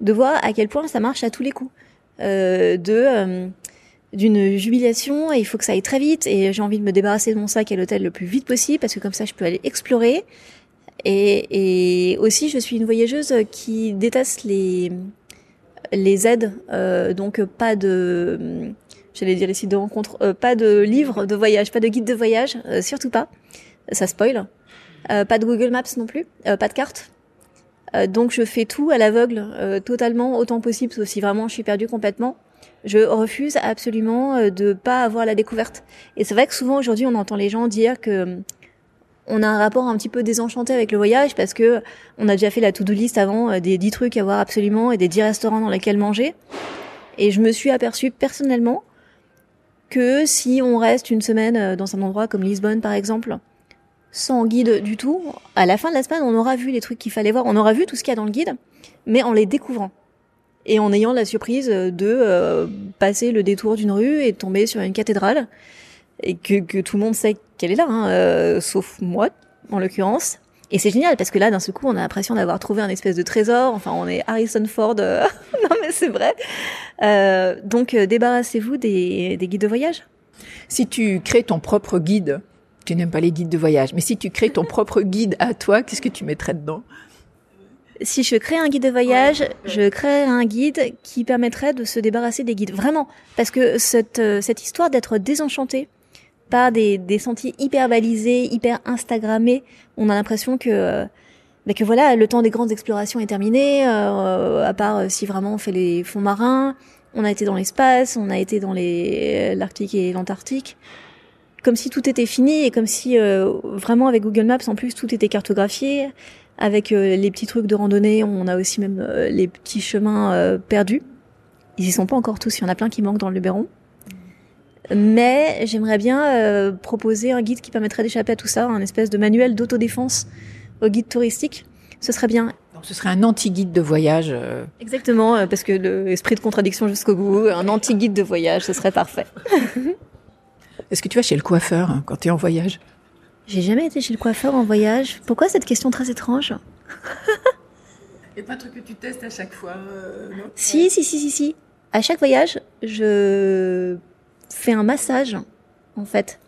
de 0.00 0.12
voir 0.12 0.38
à 0.44 0.52
quel 0.52 0.66
point 0.68 0.88
ça 0.88 0.98
marche 0.98 1.22
à 1.22 1.30
tous 1.30 1.42
les 1.44 1.52
coups. 1.52 1.70
De 2.18 3.48
d'une 4.12 4.56
jubilation 4.56 5.32
et 5.32 5.38
il 5.38 5.44
faut 5.44 5.58
que 5.58 5.64
ça 5.64 5.72
aille 5.72 5.82
très 5.82 5.98
vite 5.98 6.28
et 6.28 6.52
j'ai 6.52 6.62
envie 6.62 6.78
de 6.78 6.84
me 6.84 6.92
débarrasser 6.92 7.34
de 7.34 7.38
mon 7.40 7.48
sac 7.48 7.72
à 7.72 7.76
l'hôtel 7.76 8.00
le 8.04 8.12
plus 8.12 8.26
vite 8.26 8.46
possible 8.46 8.78
parce 8.78 8.94
que 8.94 9.00
comme 9.00 9.12
ça 9.12 9.24
je 9.24 9.34
peux 9.34 9.44
aller 9.44 9.60
explorer 9.64 10.22
et, 11.04 12.12
et 12.12 12.18
aussi 12.18 12.48
je 12.48 12.58
suis 12.58 12.76
une 12.76 12.84
voyageuse 12.84 13.34
qui 13.50 13.92
déteste 13.92 14.44
les 14.44 14.92
les 15.92 16.28
aides 16.28 16.52
donc 17.16 17.42
pas 17.44 17.74
de 17.74 18.70
j'allais 19.14 19.34
dire 19.36 19.48
les 19.48 19.54
sites 19.54 19.70
de 19.70 19.76
rencontre 19.76 20.18
euh, 20.20 20.34
pas 20.34 20.56
de 20.56 20.80
livres 20.80 21.24
de 21.24 21.34
voyage 21.34 21.70
pas 21.70 21.80
de 21.80 21.88
guide 21.88 22.04
de 22.04 22.14
voyage 22.14 22.58
euh, 22.66 22.82
surtout 22.82 23.10
pas 23.10 23.28
ça 23.92 24.06
spoil 24.06 24.46
Euh, 25.10 25.26
pas 25.26 25.38
de 25.38 25.44
Google 25.44 25.70
Maps 25.70 25.82
non 25.98 26.06
plus 26.06 26.24
euh, 26.46 26.56
pas 26.56 26.68
de 26.68 26.72
carte 26.72 27.10
euh, 27.94 28.06
donc 28.06 28.30
je 28.30 28.44
fais 28.44 28.64
tout 28.64 28.90
à 28.90 28.98
l'aveugle, 28.98 29.44
totalement 29.84 30.38
autant 30.38 30.60
possible, 30.60 30.92
sauf 30.92 31.06
si 31.06 31.20
vraiment 31.20 31.46
je 31.46 31.52
suis 31.52 31.62
perdue 31.62 31.86
complètement. 31.86 32.36
Je 32.84 32.98
refuse 32.98 33.56
absolument 33.58 34.50
de 34.50 34.72
pas 34.72 35.02
avoir 35.04 35.26
la 35.26 35.36
découverte. 35.36 35.84
Et 36.16 36.24
c'est 36.24 36.34
vrai 36.34 36.48
que 36.48 36.54
souvent 36.54 36.78
aujourd'hui 36.78 37.06
on 37.06 37.14
entend 37.14 37.36
les 37.36 37.48
gens 37.50 37.68
dire 37.68 38.00
que 38.00 38.38
on 39.28 39.42
a 39.44 39.46
un 39.46 39.58
rapport 39.58 39.84
un 39.84 39.96
petit 39.96 40.08
peu 40.08 40.24
désenchanté 40.24 40.72
avec 40.72 40.90
le 40.90 40.98
voyage 40.98 41.36
parce 41.36 41.54
que 41.54 41.82
on 42.18 42.28
a 42.28 42.32
déjà 42.32 42.50
fait 42.50 42.60
la 42.60 42.72
to-do 42.72 42.92
list 42.92 43.16
avant 43.16 43.60
des 43.60 43.78
10 43.78 43.90
trucs 43.92 44.16
à 44.16 44.24
voir 44.24 44.40
absolument 44.40 44.90
et 44.90 44.96
des 44.96 45.08
10 45.08 45.22
restaurants 45.22 45.60
dans 45.60 45.70
lesquels 45.70 45.98
manger. 45.98 46.34
Et 47.18 47.30
je 47.30 47.40
me 47.40 47.52
suis 47.52 47.70
aperçue 47.70 48.10
personnellement 48.10 48.82
que 49.94 50.26
si 50.26 50.60
on 50.60 50.78
reste 50.78 51.10
une 51.10 51.22
semaine 51.22 51.56
euh, 51.56 51.76
dans 51.76 51.94
un 51.94 52.02
endroit 52.02 52.26
comme 52.26 52.42
Lisbonne 52.42 52.80
par 52.80 52.92
exemple, 52.92 53.38
sans 54.10 54.44
guide 54.44 54.82
du 54.82 54.96
tout, 54.96 55.22
à 55.54 55.66
la 55.66 55.76
fin 55.76 55.90
de 55.90 55.94
la 55.94 56.02
semaine, 56.02 56.22
on 56.24 56.34
aura 56.34 56.56
vu 56.56 56.72
les 56.72 56.80
trucs 56.80 56.98
qu'il 56.98 57.12
fallait 57.12 57.30
voir, 57.30 57.44
on 57.46 57.54
aura 57.54 57.72
vu 57.72 57.86
tout 57.86 57.94
ce 57.94 58.02
qu'il 58.02 58.10
y 58.10 58.12
a 58.12 58.16
dans 58.16 58.24
le 58.24 58.32
guide, 58.32 58.56
mais 59.06 59.22
en 59.22 59.32
les 59.32 59.46
découvrant. 59.46 59.92
Et 60.66 60.80
en 60.80 60.92
ayant 60.92 61.12
la 61.12 61.24
surprise 61.24 61.68
de 61.68 61.92
euh, 62.02 62.66
passer 62.98 63.30
le 63.30 63.44
détour 63.44 63.76
d'une 63.76 63.92
rue 63.92 64.22
et 64.22 64.32
de 64.32 64.36
tomber 64.36 64.66
sur 64.66 64.80
une 64.80 64.92
cathédrale, 64.92 65.46
et 66.22 66.34
que, 66.34 66.80
tout 66.80 66.96
le 66.96 67.04
monde 67.04 67.14
sait 67.14 67.36
qu'elle 67.56 67.70
est 67.70 67.76
là, 67.76 67.86
hein, 67.88 68.08
euh, 68.08 68.60
sauf 68.60 68.98
moi, 69.00 69.28
en 69.70 69.78
l'occurrence. 69.78 70.40
Et 70.74 70.78
c'est 70.78 70.90
génial, 70.90 71.16
parce 71.16 71.30
que 71.30 71.38
là, 71.38 71.52
d'un 71.52 71.60
seul 71.60 71.72
coup, 71.72 71.86
on 71.86 71.92
a 71.92 72.00
l'impression 72.00 72.34
d'avoir 72.34 72.58
trouvé 72.58 72.82
un 72.82 72.88
espèce 72.88 73.14
de 73.14 73.22
trésor, 73.22 73.72
enfin, 73.74 73.92
on 73.92 74.08
est 74.08 74.24
Harrison 74.26 74.64
Ford, 74.66 74.96
euh, 74.98 75.22
non 75.62 75.76
mais 75.80 75.92
c'est 75.92 76.08
vrai. 76.08 76.34
Euh, 77.00 77.54
donc, 77.62 77.94
euh, 77.94 78.06
débarrassez-vous 78.06 78.76
des, 78.76 79.36
des 79.36 79.46
guides 79.46 79.60
de 79.60 79.68
voyage. 79.68 80.02
Si 80.68 80.88
tu 80.88 81.20
crées 81.20 81.44
ton 81.44 81.60
propre 81.60 82.00
guide, 82.00 82.40
tu 82.84 82.96
n'aimes 82.96 83.12
pas 83.12 83.20
les 83.20 83.30
guides 83.30 83.50
de 83.50 83.56
voyage, 83.56 83.94
mais 83.94 84.00
si 84.00 84.16
tu 84.16 84.30
crées 84.30 84.50
ton 84.50 84.64
propre 84.68 85.02
guide 85.02 85.36
à 85.38 85.54
toi, 85.54 85.84
qu'est-ce 85.84 86.02
que 86.02 86.08
tu 86.08 86.24
mettrais 86.24 86.54
dedans? 86.54 86.82
Si 88.00 88.24
je 88.24 88.34
crée 88.34 88.58
un 88.58 88.68
guide 88.68 88.82
de 88.82 88.90
voyage, 88.90 89.44
je 89.66 89.88
crée 89.88 90.24
un 90.24 90.44
guide 90.44 90.96
qui 91.04 91.22
permettrait 91.22 91.72
de 91.72 91.84
se 91.84 92.00
débarrasser 92.00 92.42
des 92.42 92.56
guides. 92.56 92.74
Vraiment. 92.74 93.06
Parce 93.36 93.52
que 93.52 93.78
cette, 93.78 94.20
cette 94.40 94.64
histoire 94.64 94.90
d'être 94.90 95.18
désenchanté 95.18 95.88
par 96.54 96.70
des, 96.70 97.18
sentiers 97.18 97.52
hyper 97.58 97.88
balisés, 97.88 98.44
hyper 98.44 98.78
Instagrammés, 98.84 99.64
on 99.96 100.08
a 100.08 100.14
l'impression 100.14 100.56
que, 100.56 100.70
euh, 100.70 101.04
bah 101.66 101.74
que 101.74 101.82
voilà, 101.82 102.14
le 102.14 102.28
temps 102.28 102.42
des 102.42 102.50
grandes 102.50 102.70
explorations 102.70 103.18
est 103.18 103.26
terminé, 103.26 103.84
euh, 103.88 104.64
à 104.64 104.72
part 104.72 104.98
euh, 104.98 105.06
si 105.08 105.26
vraiment 105.26 105.54
on 105.54 105.58
fait 105.58 105.72
les 105.72 106.04
fonds 106.04 106.20
marins, 106.20 106.76
on 107.12 107.24
a 107.24 107.30
été 107.32 107.44
dans 107.44 107.56
l'espace, 107.56 108.16
on 108.16 108.30
a 108.30 108.38
été 108.38 108.60
dans 108.60 108.72
l'Arctique 108.72 109.96
et 109.96 110.12
l'Antarctique. 110.12 110.76
Comme 111.64 111.74
si 111.74 111.90
tout 111.90 112.08
était 112.08 112.24
fini 112.24 112.64
et 112.64 112.70
comme 112.70 112.86
si 112.86 113.16
vraiment 113.18 114.06
avec 114.06 114.22
Google 114.22 114.44
Maps 114.44 114.68
en 114.68 114.76
plus 114.76 114.94
tout 114.94 115.12
était 115.12 115.28
cartographié. 115.28 116.10
Avec 116.58 116.90
les 116.90 117.30
petits 117.32 117.46
trucs 117.46 117.66
de 117.66 117.74
randonnée, 117.74 118.22
on 118.22 118.46
a 118.46 118.56
aussi 118.56 118.80
même 118.80 119.04
les 119.28 119.48
petits 119.48 119.80
chemins 119.80 120.58
perdus. 120.68 121.02
Ils 121.78 121.88
y 121.88 121.92
sont 121.92 122.06
pas 122.06 122.16
encore 122.16 122.38
tous, 122.38 122.58
il 122.58 122.62
y 122.62 122.64
en 122.64 122.68
a 122.68 122.74
plein 122.74 122.90
qui 122.90 123.02
manquent 123.02 123.18
dans 123.18 123.28
le 123.28 123.34
Luberon. 123.34 123.66
Mais 124.90 125.64
j'aimerais 125.66 125.98
bien 125.98 126.24
euh, 126.26 126.72
proposer 126.72 127.32
un 127.32 127.40
guide 127.42 127.60
qui 127.60 127.70
permettrait 127.70 128.02
d'échapper 128.02 128.32
à 128.32 128.36
tout 128.36 128.48
ça, 128.48 128.66
un 128.66 128.80
espèce 128.80 129.08
de 129.10 129.18
manuel 129.18 129.54
d'autodéfense 129.54 130.26
au 130.82 130.88
guide 130.88 131.08
touristique. 131.08 131.64
Ce 132.00 132.12
serait 132.12 132.26
bien. 132.26 132.52
Donc, 132.74 132.84
ce 132.84 132.92
serait 132.92 133.08
un 133.08 133.22
anti-guide 133.22 133.72
de 133.72 133.80
voyage. 133.80 134.28
euh, 134.30 134.64
Exactement, 134.80 135.36
euh, 135.36 135.46
parce 135.46 135.62
que 135.62 135.72
l'esprit 135.72 136.34
de 136.34 136.40
contradiction 136.40 136.86
jusqu'au 136.88 137.14
bout, 137.16 137.48
un 137.48 137.66
anti-guide 137.68 138.12
de 138.12 138.22
voyage, 138.22 138.62
ce 138.62 138.72
serait 138.74 138.90
parfait. 138.92 139.26
Est-ce 140.90 141.00
que 141.00 141.08
tu 141.08 141.16
vas 141.16 141.22
chez 141.22 141.36
le 141.36 141.42
coiffeur 141.42 141.90
hein, 141.90 142.02
quand 142.04 142.16
tu 142.16 142.28
es 142.28 142.30
en 142.30 142.36
voyage? 142.36 142.78
J'ai 143.46 143.62
jamais 143.62 143.86
été 143.86 144.00
chez 144.02 144.12
le 144.12 144.18
coiffeur 144.18 144.54
en 144.54 144.64
voyage. 144.64 145.20
Pourquoi 145.26 145.48
cette 145.48 145.64
question 145.64 145.90
très 145.90 146.10
étrange? 146.10 146.52
Il 148.36 148.44
pas 148.44 148.54
un 148.54 148.56
truc 148.56 148.74
que 148.74 148.80
tu 148.80 148.94
testes 148.94 149.22
à 149.22 149.30
chaque 149.30 149.52
fois, 149.52 149.74
non? 150.30 150.44
Si, 150.56 150.90
si, 150.90 151.04
si, 151.04 151.18
si, 151.20 151.30
si. 151.30 151.56
À 151.92 152.02
chaque 152.02 152.18
voyage, 152.18 152.58
je 152.82 153.96
fais 154.54 154.72
un 154.72 154.82
massage, 154.82 155.36
en 155.96 156.04
fait. 156.04 156.38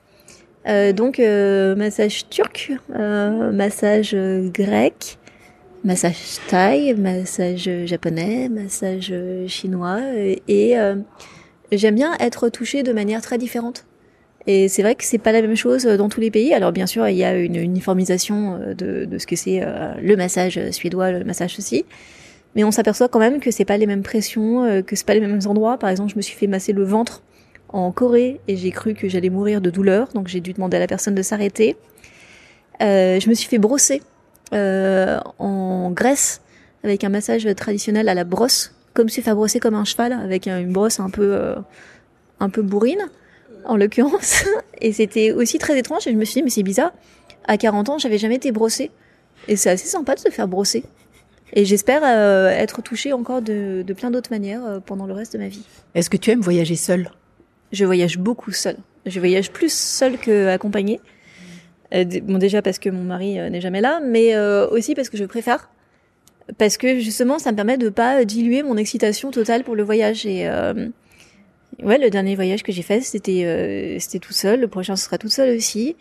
Euh, 0.69 0.93
donc, 0.93 1.21
euh, 1.21 1.77
massage 1.77 2.29
turc, 2.29 2.73
euh, 2.95 3.53
massage 3.53 4.17
grec, 4.53 5.19
massage 5.85 6.39
thaï, 6.49 6.95
massage 6.95 7.71
japonais, 7.85 8.49
massage 8.49 9.15
chinois. 9.47 10.01
Et, 10.49 10.77
j'aime 11.73 11.95
bien 11.95 12.15
être 12.21 12.49
touchée 12.49 12.83
de 12.83 12.93
manière 12.93 13.21
très 13.21 13.39
différente. 13.39 13.87
Et 14.49 14.69
c'est 14.69 14.83
vrai 14.83 14.95
que 14.95 15.03
c'est 15.03 15.19
pas 15.19 15.33
la 15.33 15.43
même 15.43 15.57
chose 15.57 15.85
dans 15.85 16.09
tous 16.09 16.21
les 16.21 16.31
pays. 16.31 16.55
Alors 16.55 16.71
bien 16.71 16.87
sûr, 16.87 17.09
il 17.09 17.17
y 17.17 17.25
a 17.25 17.37
une 17.37 17.57
uniformisation 17.57 18.61
de, 18.77 19.05
de 19.05 19.19
ce 19.19 19.27
que 19.27 19.35
c'est 19.35 19.61
le 20.01 20.17
massage 20.17 20.61
suédois, 20.71 21.11
le 21.11 21.25
massage 21.25 21.57
aussi. 21.59 21.85
Mais 22.55 22.63
on 22.63 22.71
s'aperçoit 22.71 23.09
quand 23.09 23.19
même 23.19 23.41
que 23.41 23.51
c'est 23.51 23.65
pas 23.65 23.77
les 23.77 23.87
mêmes 23.87 24.05
pressions, 24.05 24.83
que 24.87 24.95
c'est 24.95 25.07
pas 25.07 25.15
les 25.15 25.21
mêmes 25.21 25.41
endroits. 25.47 25.79
Par 25.79 25.91
exemple, 25.91 26.13
je 26.13 26.17
me 26.17 26.23
suis 26.23 26.37
fait 26.37 26.47
masser 26.47 26.73
le 26.73 26.85
ventre 26.85 27.23
en 27.69 27.93
Corée 27.93 28.41
et 28.49 28.57
j'ai 28.57 28.71
cru 28.71 28.95
que 28.95 29.09
j'allais 29.09 29.31
mourir 29.31 29.61
de 29.61 29.71
douleur, 29.71 30.09
donc 30.15 30.29
j'ai 30.29 30.41
dû 30.41 30.53
demander 30.53 30.77
à 30.77 30.81
la 30.81 30.87
personne 30.87 31.15
de 31.15 31.23
s'arrêter. 31.23 31.77
Euh, 32.83 33.21
je 33.21 33.29
me 33.29 33.35
suis 33.35 33.49
fait 33.49 33.59
brosser 33.59 34.03
euh, 34.53 35.19
en 35.39 35.91
Grèce 35.91 36.43
avec 36.85 37.05
un 37.05 37.09
massage 37.09 37.49
traditionnel 37.57 38.09
à 38.09 38.15
la 38.15 38.25
brosse, 38.25 38.75
comme 38.95 39.09
se 39.09 39.21
faire 39.21 39.35
brosser 39.35 39.61
comme 39.61 39.75
un 39.75 39.85
cheval, 39.85 40.13
avec 40.13 40.47
une 40.47 40.73
brosse 40.73 41.01
un 41.01 41.11
peu, 41.11 41.35
euh, 41.35 41.57
un 42.41 42.49
peu 42.49 42.63
bourrine, 42.63 43.09
en 43.65 43.77
l'occurrence. 43.77 44.45
Et 44.81 44.93
c'était 44.93 45.33
aussi 45.33 45.59
très 45.59 45.79
étrange. 45.79 46.07
Et 46.07 46.13
je 46.13 46.17
me 46.17 46.25
suis 46.25 46.35
dit, 46.35 46.43
mais 46.43 46.51
c'est 46.51 46.63
bizarre. 46.63 46.93
À 47.49 47.57
40 47.57 47.89
ans, 47.89 47.99
j'avais 47.99 48.19
jamais 48.19 48.37
été 48.37 48.53
brossée. 48.53 48.91
Et 49.49 49.57
c'est 49.57 49.71
assez 49.71 49.89
sympa 49.89 50.15
de 50.15 50.21
se 50.21 50.31
faire 50.31 50.47
brosser. 50.47 50.85
Et 51.53 51.65
j'espère 51.65 52.05
être 52.05 52.83
touchée 52.83 53.13
encore 53.13 53.41
de, 53.41 53.85
plein 53.97 54.11
d'autres 54.11 54.31
manières 54.31 54.81
pendant 54.85 55.07
le 55.07 55.13
reste 55.15 55.33
de 55.33 55.39
ma 55.39 55.49
vie. 55.49 55.65
Est-ce 55.95 56.11
que 56.11 56.17
tu 56.17 56.31
aimes 56.31 56.41
voyager 56.41 56.77
seule? 56.77 57.11
Je 57.73 57.85
voyage 57.85 58.19
beaucoup 58.19 58.53
seule. 58.53 58.77
Je 59.07 59.19
voyage 59.21 59.51
plus 59.51 59.73
seule 59.73 60.19
qu'accompagnée. 60.19 61.01
Euh, 61.95 62.05
bon, 62.23 62.39
déjà 62.39 62.63
parce 62.63 62.79
que 62.79 62.89
mon 62.89 63.03
mari 63.03 63.39
euh, 63.39 63.49
n'est 63.49 63.61
jamais 63.61 63.81
là, 63.81 64.01
mais 64.05 64.35
euh, 64.35 64.69
aussi 64.69 64.95
parce 64.95 65.09
que 65.09 65.17
je 65.17 65.25
préfère. 65.25 65.71
Parce 66.59 66.77
que 66.77 66.99
justement, 66.99 67.39
ça 67.39 67.51
me 67.53 67.57
permet 67.57 67.79
de 67.79 67.89
pas 67.89 68.25
diluer 68.25 68.63
mon 68.63 68.77
excitation 68.77 69.31
totale 69.31 69.65
pour 69.65 69.75
le 69.75 69.83
voyage. 69.83 70.27
Et 70.27 70.49
euh, 70.49 70.89
ouais, 71.83 71.99
le 71.99 72.11
dernier 72.11 72.37
voyage 72.37 72.63
que 72.63 72.73
j'ai 72.73 72.83
fait, 72.83 73.01
c'était 73.01 73.97
c'était 74.01 74.21
tout 74.21 74.33
seul. 74.33 74.61
Le 74.61 74.69
prochain, 74.69 74.97
ce 74.97 75.05
sera 75.05 75.19
tout 75.19 75.29
seul 75.29 75.57
aussi. 75.57 75.97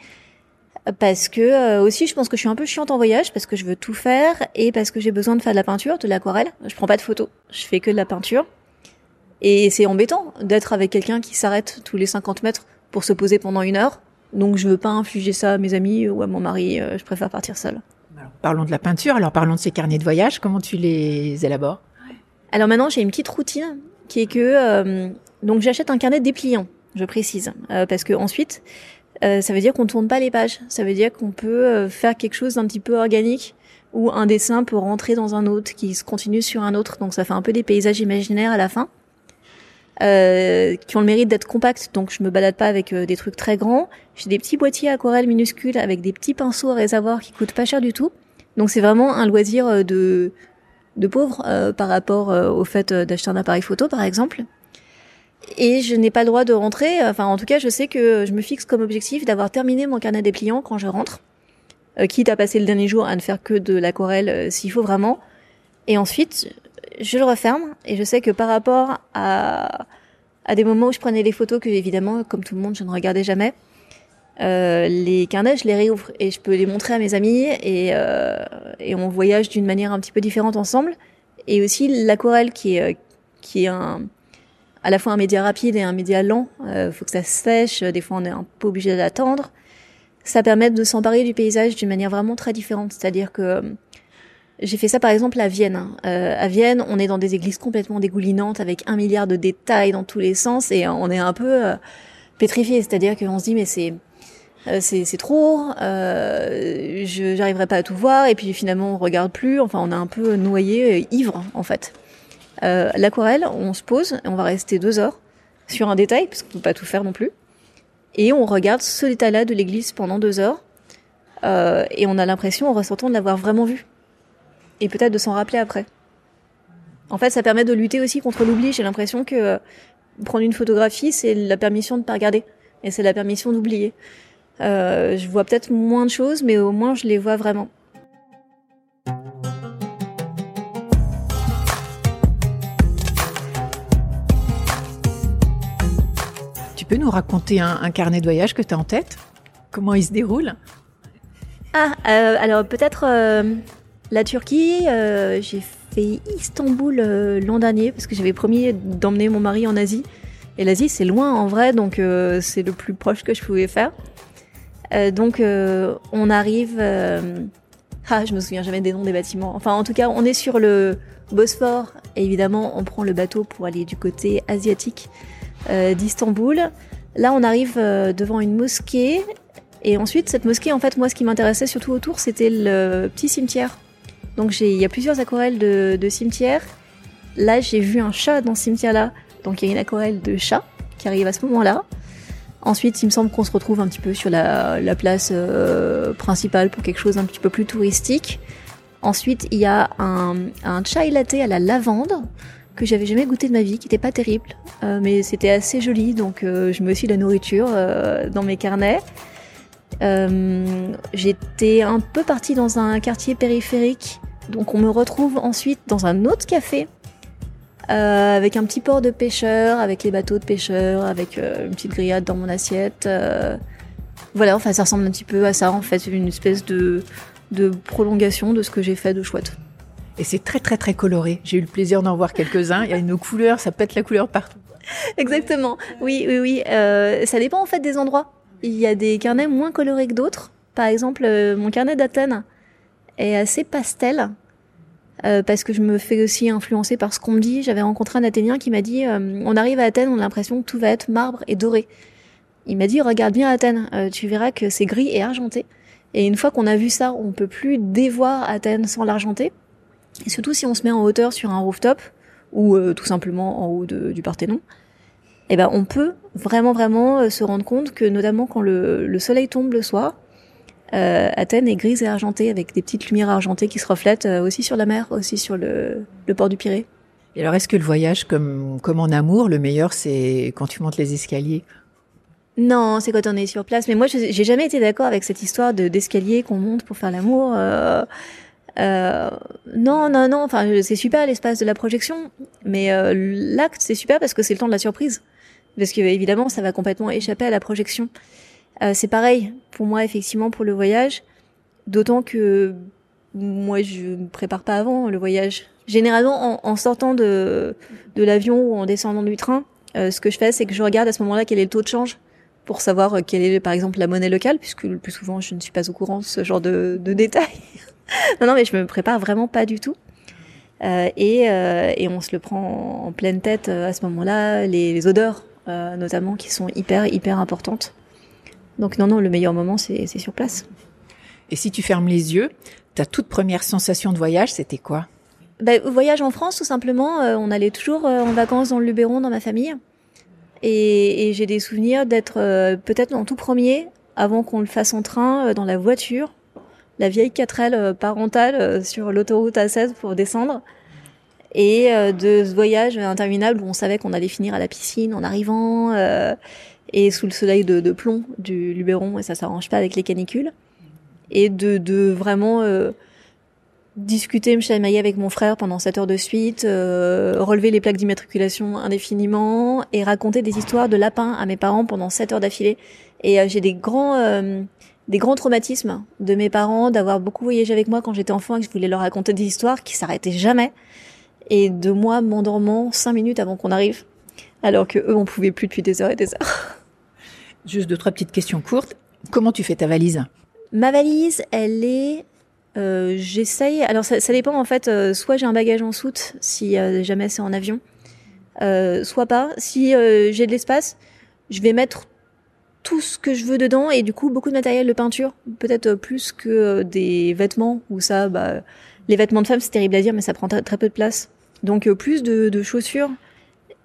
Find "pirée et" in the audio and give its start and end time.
276.58-277.42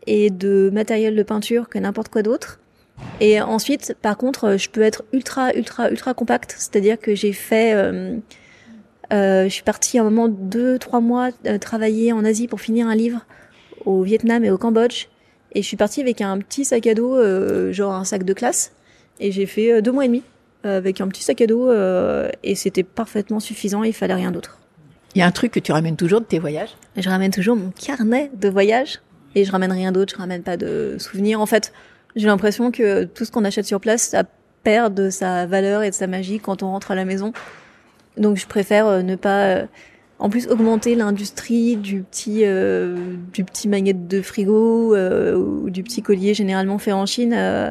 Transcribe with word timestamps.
et 0.07 0.31
de 0.31 0.71
matériel 0.73 1.17
de 1.17 1.23
peinture 1.23 1.69
que 1.69 1.79
n'importe 1.79 2.09
quoi 2.09 2.23
d'autre. 2.23 2.61
Et 3.21 3.41
ensuite, 3.41 3.97
par 4.03 4.19
contre, 4.19 4.45
euh, 4.45 4.59
je 4.59 4.69
peux 4.69 4.83
être 4.83 5.05
ultra, 5.13 5.55
ultra, 5.55 5.91
ultra 5.91 6.15
compact. 6.15 6.55
C'est-à-dire 6.59 6.99
que 6.99 7.15
j'ai 7.15 7.33
fait, 7.33 7.75
euh, 7.75 8.19
je 9.11 9.49
suis 9.49 9.63
partie 9.63 9.99
un 9.99 10.05
moment 10.05 10.29
deux, 10.29 10.79
trois 10.79 11.01
mois 11.01 11.31
travailler 11.61 12.13
en 12.13 12.25
Asie 12.25 12.47
pour 12.47 12.61
finir 12.61 12.87
un 12.87 12.95
livre 12.95 13.25
au 13.87 14.03
Vietnam 14.03 14.45
et 14.45 14.51
au 14.51 14.59
Cambodge. 14.59 15.07
Et 15.53 15.63
je 15.63 15.67
suis 15.67 15.79
partie 15.79 16.01
avec 16.01 16.21
un 16.21 16.39
petit 16.39 16.65
sac 16.65 16.87
à 16.87 16.95
dos, 16.95 17.19
genre 17.73 17.95
un 17.95 18.05
sac 18.05 18.25
de 18.25 18.35
classe. 18.35 18.73
Et 19.19 19.33
j'ai 19.33 19.47
fait 19.47 19.83
deux 19.83 19.91
mois 19.91 20.05
et 20.05 20.09
demi 20.09 20.23
avec 20.63 21.01
un 21.01 21.09
petit 21.09 21.25
sac 21.25 21.41
à 21.41 21.47
dos 21.47 21.73
et 22.45 22.55
c'était 22.55 22.85
parfaitement 22.85 23.41
suffisant. 23.41 23.83
Il 23.83 23.95
fallait 23.95 24.15
rien 24.15 24.31
d'autre. 24.31 24.61
Il 25.15 25.19
y 25.19 25.23
a 25.23 25.27
un 25.27 25.31
truc 25.33 25.53
que 25.53 25.61
tu 25.61 25.73
ramènes 25.73 25.97
toujours 25.97 26.21
de 26.21 26.27
tes 26.27 26.39
voyages 26.39 26.77
Je 26.97 27.09
ramène 27.09 27.33
toujours 27.33 27.57
mon 27.57 27.71
carnet 27.71 28.31
de 28.35 28.49
voyage 28.49 29.01
et 29.35 29.45
je 29.45 29.53
ramène 29.53 29.73
rien 29.73 29.93
d'autre, 29.93 30.13
je 30.15 30.19
ramène 30.19 30.43
pas 30.43 30.57
de 30.57 30.97
souvenirs. 30.99 31.41
En 31.41 31.47
fait, 31.47 31.73
j'ai 32.17 32.27
l'impression 32.27 32.71
que 32.71 33.05
tout 33.05 33.25
ce 33.25 33.31
qu'on 33.31 33.45
achète 33.45 33.67
sur 33.67 33.81
place, 33.81 34.03
ça 34.03 34.25
perd 34.63 34.95
de 34.95 35.11
sa 35.11 35.47
valeur 35.47 35.83
et 35.83 35.91
de 35.91 35.95
sa 35.95 36.07
magie 36.07 36.39
quand 36.39 36.63
on 36.63 36.69
rentre 36.69 36.91
à 36.91 36.95
la 36.95 37.05
maison. 37.05 37.33
Donc 38.17 38.37
je 38.37 38.47
préfère 38.47 38.87
euh, 38.87 39.03
ne 39.03 39.17
pas 39.17 39.45
euh, 39.47 39.67
en 40.19 40.29
plus 40.29 40.49
augmenter 40.49 40.95
l'industrie 40.95 41.77
du 41.77 42.03
petit 42.03 42.45
euh, 42.45 43.15
du 43.33 43.45
petit 43.45 43.69
magnète 43.69 44.07
de 44.07 44.21
frigo 44.21 44.95
euh, 44.95 45.35
ou 45.35 45.71
du 45.71 45.83
petit 45.83 46.03
collier 46.03 46.35
généralement 46.35 46.79
fait 46.79 46.93
en 46.93 47.07
Chine. 47.07 47.35
euh. 47.35 47.71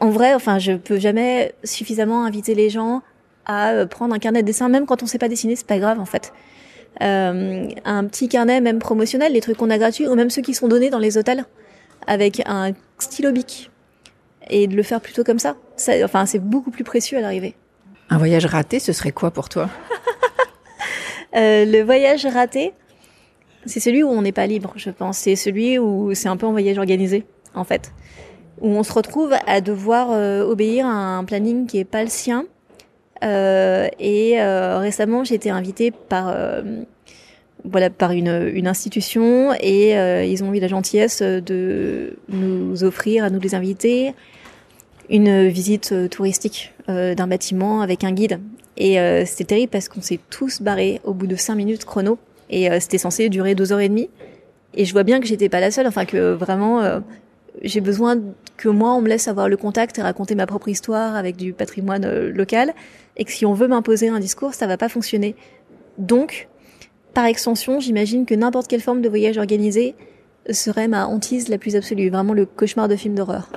En 0.00 0.10
vrai, 0.10 0.34
enfin, 0.34 0.58
je 0.58 0.72
peux 0.72 0.98
jamais 0.98 1.54
suffisamment 1.62 2.24
inviter 2.24 2.54
les 2.54 2.70
gens 2.70 3.02
à 3.46 3.70
euh, 3.70 3.86
prendre 3.86 4.14
un 4.14 4.18
carnet 4.18 4.42
de 4.42 4.46
dessin, 4.46 4.68
même 4.68 4.86
quand 4.86 5.02
on 5.02 5.06
sait 5.06 5.18
pas 5.18 5.28
dessiner, 5.28 5.56
c'est 5.56 5.66
pas 5.66 5.78
grave 5.78 6.00
en 6.00 6.04
fait 6.04 6.32
euh, 7.02 7.68
un 7.84 8.04
petit 8.04 8.28
carnet 8.28 8.60
même 8.60 8.78
promotionnel, 8.78 9.32
les 9.32 9.40
trucs 9.40 9.56
qu'on 9.56 9.70
a 9.70 9.78
gratuits, 9.78 10.06
ou 10.06 10.14
même 10.14 10.30
ceux 10.30 10.42
qui 10.42 10.54
sont 10.54 10.68
donnés 10.68 10.90
dans 10.90 10.98
les 10.98 11.18
hôtels, 11.18 11.44
avec 12.06 12.42
un 12.46 12.72
stylo 12.98 13.32
bic. 13.32 13.70
Et 14.50 14.66
de 14.66 14.76
le 14.76 14.82
faire 14.82 15.00
plutôt 15.00 15.24
comme 15.24 15.38
ça. 15.38 15.56
ça 15.76 15.92
enfin, 16.04 16.26
c'est 16.26 16.38
beaucoup 16.38 16.70
plus 16.70 16.84
précieux 16.84 17.16
à 17.16 17.20
l'arrivée. 17.22 17.54
Un 18.10 18.18
voyage 18.18 18.44
raté, 18.44 18.78
ce 18.78 18.92
serait 18.92 19.12
quoi 19.12 19.30
pour 19.30 19.48
toi? 19.48 19.68
Euh, 21.36 21.64
le 21.64 21.82
voyage 21.82 22.24
raté, 22.26 22.74
c'est 23.66 23.80
celui 23.80 24.04
où 24.04 24.08
on 24.08 24.22
n'est 24.22 24.30
pas 24.30 24.46
libre, 24.46 24.72
je 24.76 24.90
pense. 24.90 25.18
C'est 25.18 25.34
celui 25.34 25.80
où 25.80 26.14
c'est 26.14 26.28
un 26.28 26.36
peu 26.36 26.46
un 26.46 26.52
voyage 26.52 26.78
organisé, 26.78 27.26
en 27.56 27.64
fait. 27.64 27.90
Où 28.60 28.68
on 28.68 28.84
se 28.84 28.92
retrouve 28.92 29.34
à 29.44 29.60
devoir 29.60 30.12
euh, 30.12 30.44
obéir 30.44 30.86
à 30.86 30.90
un 30.92 31.24
planning 31.24 31.66
qui 31.66 31.78
est 31.78 31.84
pas 31.84 32.04
le 32.04 32.08
sien. 32.08 32.44
Euh, 33.24 33.88
et 33.98 34.40
euh, 34.40 34.78
récemment, 34.78 35.24
j'ai 35.24 35.34
été 35.34 35.50
invitée 35.50 35.90
par 35.90 36.28
euh, 36.28 36.62
voilà 37.64 37.88
par 37.88 38.12
une, 38.12 38.66
institution 38.66 39.54
et 39.58 39.92
ils 40.28 40.44
ont 40.44 40.52
eu 40.52 40.60
la 40.60 40.68
gentillesse 40.68 41.22
de 41.22 42.18
nous 42.28 42.84
offrir 42.84 43.24
à 43.24 43.30
nous 43.30 43.40
les 43.40 43.54
invités 43.54 44.14
une 45.08 45.48
visite 45.48 45.94
touristique 46.10 46.74
d'un 46.88 47.26
bâtiment 47.26 47.80
avec 47.80 48.04
un 48.04 48.12
guide. 48.12 48.40
Et 48.76 48.98
c'était 49.24 49.44
terrible 49.44 49.70
parce 49.70 49.88
qu'on 49.88 50.02
s'est 50.02 50.20
tous 50.28 50.60
barrés 50.60 51.00
au 51.04 51.14
bout 51.14 51.26
de 51.26 51.36
cinq 51.36 51.54
minutes 51.54 51.86
chrono 51.86 52.18
et 52.50 52.68
c'était 52.80 52.98
censé 52.98 53.30
durer 53.30 53.54
deux 53.54 53.72
heures 53.72 53.80
et 53.80 53.88
demie. 53.88 54.10
Et 54.74 54.84
je 54.84 54.92
vois 54.92 55.04
bien 55.04 55.18
que 55.20 55.26
j'étais 55.26 55.48
pas 55.48 55.60
la 55.60 55.70
seule, 55.70 55.86
enfin 55.86 56.04
que 56.04 56.32
vraiment 56.34 56.82
j'ai 57.62 57.80
besoin 57.80 58.20
que 58.56 58.68
moi 58.68 58.92
on 58.94 59.00
me 59.00 59.08
laisse 59.08 59.28
avoir 59.28 59.48
le 59.48 59.56
contact 59.56 59.98
et 59.98 60.02
raconter 60.02 60.34
ma 60.34 60.46
propre 60.46 60.68
histoire 60.68 61.14
avec 61.16 61.36
du 61.36 61.52
patrimoine 61.52 62.04
euh, 62.04 62.30
local 62.32 62.74
et 63.16 63.24
que 63.24 63.30
si 63.32 63.46
on 63.46 63.54
veut 63.54 63.68
m'imposer 63.68 64.08
un 64.08 64.18
discours, 64.20 64.54
ça 64.54 64.66
va 64.66 64.76
pas 64.76 64.88
fonctionner. 64.88 65.36
Donc, 65.98 66.48
par 67.14 67.26
extension, 67.26 67.78
j'imagine 67.80 68.26
que 68.26 68.34
n'importe 68.34 68.66
quelle 68.66 68.80
forme 68.80 69.00
de 69.02 69.08
voyage 69.08 69.38
organisé 69.38 69.94
serait 70.50 70.88
ma 70.88 71.06
hantise 71.06 71.48
la 71.48 71.58
plus 71.58 71.76
absolue, 71.76 72.10
vraiment 72.10 72.32
le 72.34 72.44
cauchemar 72.44 72.88
de 72.88 72.96
film 72.96 73.14
d'horreur. 73.14 73.48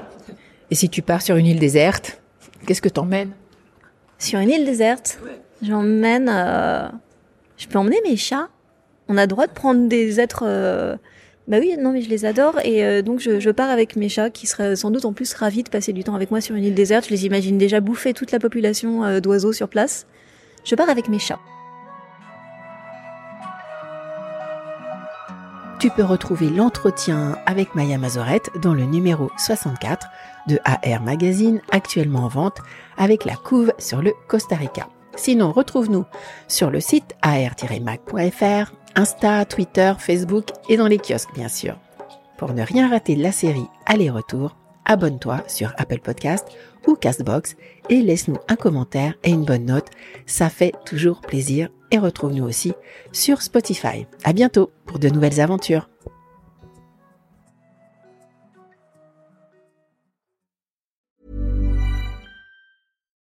Et 0.69 0.75
si 0.75 0.89
tu 0.89 1.01
pars 1.01 1.21
sur 1.21 1.35
une 1.35 1.47
île 1.47 1.59
déserte, 1.59 2.21
qu'est-ce 2.65 2.81
que 2.81 2.89
t'emmènes? 2.89 3.31
Sur 4.19 4.39
une 4.39 4.49
île 4.51 4.65
déserte, 4.65 5.19
j'emmène. 5.61 6.29
euh, 6.31 6.87
Je 7.57 7.67
peux 7.67 7.79
emmener 7.79 7.99
mes 8.05 8.15
chats. 8.15 8.49
On 9.07 9.17
a 9.17 9.25
droit 9.27 9.47
de 9.47 9.51
prendre 9.53 9.87
des 9.87 10.19
êtres. 10.19 10.43
euh, 10.45 10.95
Bah 11.47 11.59
oui, 11.61 11.75
non, 11.79 11.93
mais 11.93 12.01
je 12.01 12.09
les 12.09 12.25
adore 12.25 12.59
et 12.65 12.83
euh, 12.83 13.01
donc 13.01 13.21
je, 13.21 13.49
pars 13.51 13.69
avec 13.69 13.95
mes 13.95 14.09
chats 14.09 14.29
qui 14.29 14.47
seraient 14.47 14.75
sans 14.75 14.91
doute 14.91 15.05
en 15.05 15.13
plus 15.13 15.33
ravis 15.33 15.63
de 15.63 15.69
passer 15.69 15.93
du 15.93 16.03
temps 16.03 16.13
avec 16.13 16.29
moi 16.29 16.41
sur 16.41 16.55
une 16.55 16.65
île 16.65 16.73
déserte. 16.73 17.05
Je 17.05 17.11
les 17.11 17.25
imagine 17.25 17.57
déjà 17.57 17.79
bouffer 17.79 18.13
toute 18.13 18.33
la 18.33 18.39
population 18.39 19.05
euh, 19.05 19.21
d'oiseaux 19.21 19.53
sur 19.53 19.69
place. 19.69 20.07
Je 20.65 20.75
pars 20.75 20.89
avec 20.89 21.07
mes 21.07 21.19
chats. 21.19 21.39
Tu 25.79 25.89
peux 25.89 26.03
retrouver 26.03 26.49
l'entretien 26.49 27.37
avec 27.45 27.75
Maya 27.75 27.97
Mazorette 27.97 28.49
dans 28.61 28.73
le 28.73 28.83
numéro 28.83 29.29
64 29.37 30.07
de 30.49 30.59
AR 30.65 31.01
Magazine, 31.01 31.61
actuellement 31.71 32.25
en 32.25 32.27
vente, 32.27 32.57
avec 32.97 33.23
la 33.23 33.35
couve 33.35 33.71
sur 33.77 34.01
le 34.01 34.11
Costa 34.27 34.55
Rica. 34.55 34.89
Sinon, 35.15 35.51
retrouve-nous 35.51 36.05
sur 36.47 36.71
le 36.71 36.79
site 36.79 37.15
ar-mag.fr, 37.21 38.73
Insta, 38.97 39.45
Twitter, 39.45 39.93
Facebook 39.99 40.45
et 40.69 40.75
dans 40.75 40.87
les 40.87 40.97
kiosques, 40.97 41.33
bien 41.35 41.49
sûr. 41.49 41.77
Pour 42.35 42.53
ne 42.53 42.63
rien 42.63 42.89
rater 42.89 43.15
de 43.15 43.21
la 43.21 43.31
série 43.31 43.67
Aller-retour, 43.85 44.57
abonne-toi 44.85 45.43
sur 45.47 45.71
Apple 45.77 45.99
Podcast 45.99 46.47
ou 46.87 46.95
Castbox 46.95 47.57
et 47.89 48.01
laisse-nous 48.01 48.37
un 48.47 48.55
commentaire 48.55 49.13
et 49.23 49.29
une 49.29 49.45
bonne 49.45 49.65
note. 49.65 49.91
Ça 50.25 50.49
fait 50.49 50.73
toujours 50.83 51.21
plaisir 51.21 51.69
et 51.91 51.99
retrouve-nous 51.99 52.43
aussi 52.43 52.73
sur 53.11 53.43
Spotify. 53.43 54.07
À 54.23 54.33
bientôt 54.33 54.71
pour 54.87 54.97
de 54.97 55.09
nouvelles 55.09 55.41
aventures. 55.41 55.89